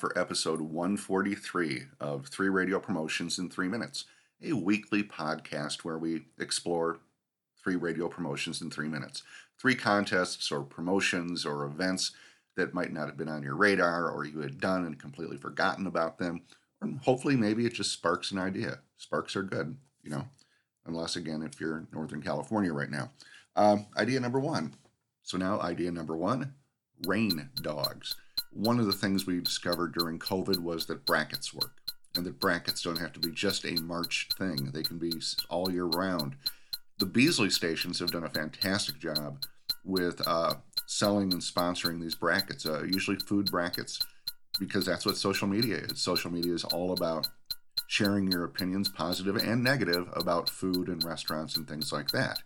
[0.00, 4.06] for episode 143 of Three Radio Promotions in Three Minutes,
[4.42, 7.00] a weekly podcast where we explore
[7.62, 9.22] three radio promotions in three minutes.
[9.60, 12.12] Three contests or promotions or events
[12.56, 15.86] that might not have been on your radar or you had done and completely forgotten
[15.86, 16.40] about them.
[16.80, 18.78] Or hopefully, maybe it just sparks an idea.
[18.96, 20.24] Sparks are good, you know,
[20.86, 23.10] unless again, if you're in Northern California right now.
[23.54, 24.74] Um, idea number one.
[25.22, 26.54] So now, idea number one
[27.06, 28.16] rain dogs.
[28.52, 31.72] One of the things we discovered during COVID was that brackets work
[32.16, 35.12] and that brackets don't have to be just a March thing, they can be
[35.48, 36.34] all year round.
[36.98, 39.44] The Beasley stations have done a fantastic job
[39.84, 40.54] with uh,
[40.86, 44.00] selling and sponsoring these brackets, uh, usually food brackets,
[44.58, 46.00] because that's what social media is.
[46.00, 47.28] Social media is all about
[47.86, 52.42] sharing your opinions, positive and negative, about food and restaurants and things like that.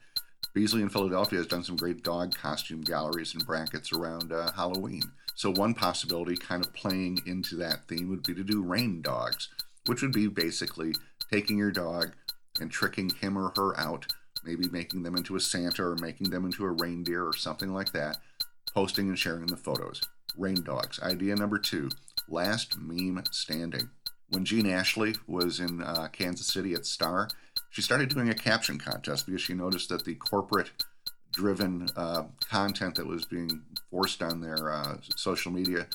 [0.54, 5.02] Beasley in Philadelphia has done some great dog costume galleries and brackets around uh, Halloween.
[5.34, 9.48] So, one possibility, kind of playing into that theme, would be to do rain dogs,
[9.86, 10.94] which would be basically
[11.30, 12.12] taking your dog
[12.60, 14.06] and tricking him or her out,
[14.44, 17.90] maybe making them into a Santa or making them into a reindeer or something like
[17.90, 18.18] that,
[18.72, 20.02] posting and sharing the photos.
[20.36, 21.00] Rain dogs.
[21.00, 21.90] Idea number two
[22.28, 23.90] last meme standing.
[24.30, 27.28] When Gene Ashley was in uh, Kansas City at Star,
[27.74, 30.70] she started doing a caption contest because she noticed that the corporate
[31.32, 35.88] driven uh, content that was being forced on their uh, social media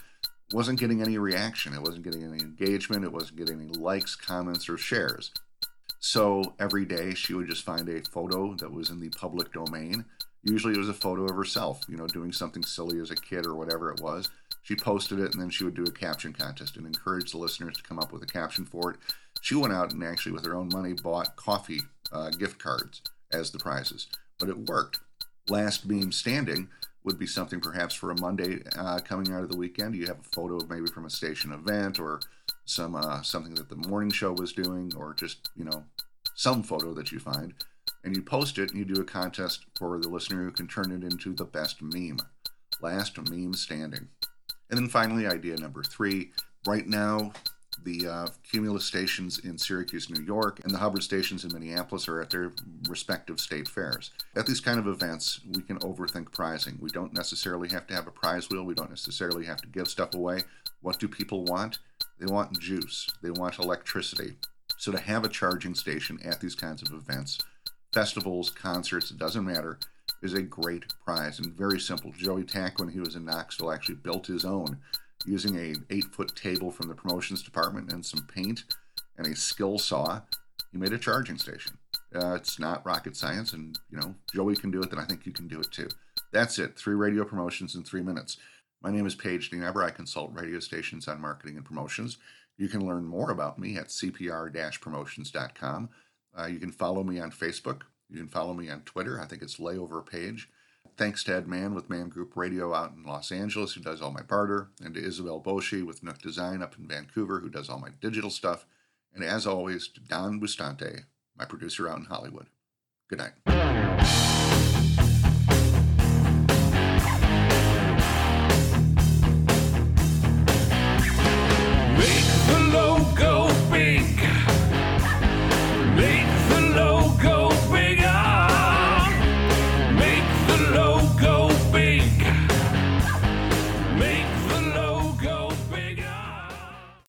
[0.51, 1.73] wasn't getting any reaction.
[1.73, 3.05] It wasn't getting any engagement.
[3.05, 5.31] It wasn't getting any likes, comments, or shares.
[6.01, 10.03] So every day she would just find a photo that was in the public domain.
[10.43, 13.45] Usually it was a photo of herself, you know, doing something silly as a kid
[13.45, 14.29] or whatever it was.
[14.61, 17.75] She posted it and then she would do a caption contest and encourage the listeners
[17.77, 18.97] to come up with a caption for it.
[19.41, 21.81] She went out and actually, with her own money, bought coffee
[22.11, 24.07] uh, gift cards as the prizes.
[24.37, 24.99] But it worked.
[25.49, 26.69] Last meme standing
[27.03, 29.95] would be something perhaps for a Monday uh, coming out of the weekend.
[29.95, 32.19] You have a photo of maybe from a station event or
[32.65, 35.85] some uh, something that the morning show was doing, or just you know
[36.35, 37.53] some photo that you find,
[38.03, 40.91] and you post it and you do a contest for the listener who can turn
[40.91, 42.19] it into the best meme.
[42.81, 44.07] Last meme standing.
[44.69, 46.31] And then finally, idea number three.
[46.65, 47.31] Right now,
[47.83, 52.21] the uh, Cumulus stations in Syracuse, New York, and the Hubbard stations in Minneapolis are
[52.21, 52.51] at their
[52.87, 54.11] respective state fairs.
[54.35, 56.77] At these kind of events, we can overthink prizing.
[56.79, 59.87] We don't necessarily have to have a prize wheel, we don't necessarily have to give
[59.87, 60.41] stuff away.
[60.81, 61.79] What do people want?
[62.19, 64.35] They want juice, they want electricity.
[64.77, 67.39] So to have a charging station at these kinds of events,
[67.93, 69.79] festivals, concerts, it doesn't matter,
[70.21, 72.11] is a great prize and very simple.
[72.11, 74.77] Joey Tack, when he was in Knoxville, actually built his own
[75.25, 78.63] using a eight foot table from the promotions department and some paint
[79.17, 80.21] and a skill saw.
[80.71, 81.77] He made a charging station.
[82.15, 84.89] Uh, it's not rocket science, and you know Joey can do it.
[84.89, 85.87] Then I think you can do it too.
[86.31, 86.77] That's it.
[86.77, 88.37] Three radio promotions in three minutes.
[88.81, 89.83] My name is Paige Nienaber.
[89.83, 92.17] I consult radio stations on marketing and promotions.
[92.57, 95.89] You can learn more about me at cpr-promotions.com.
[96.37, 97.81] Uh, you can follow me on Facebook.
[98.09, 99.19] You can follow me on Twitter.
[99.19, 100.49] I think it's Layover Page.
[100.97, 104.11] Thanks to Ed Mann with Man Group Radio out in Los Angeles, who does all
[104.11, 107.79] my barter, and to Isabel Boshi with Nook Design up in Vancouver, who does all
[107.79, 108.65] my digital stuff.
[109.13, 111.05] And as always, to Don Bustante,
[111.37, 112.47] my producer out in Hollywood.
[113.07, 113.31] Good night.
[121.97, 122.68] Make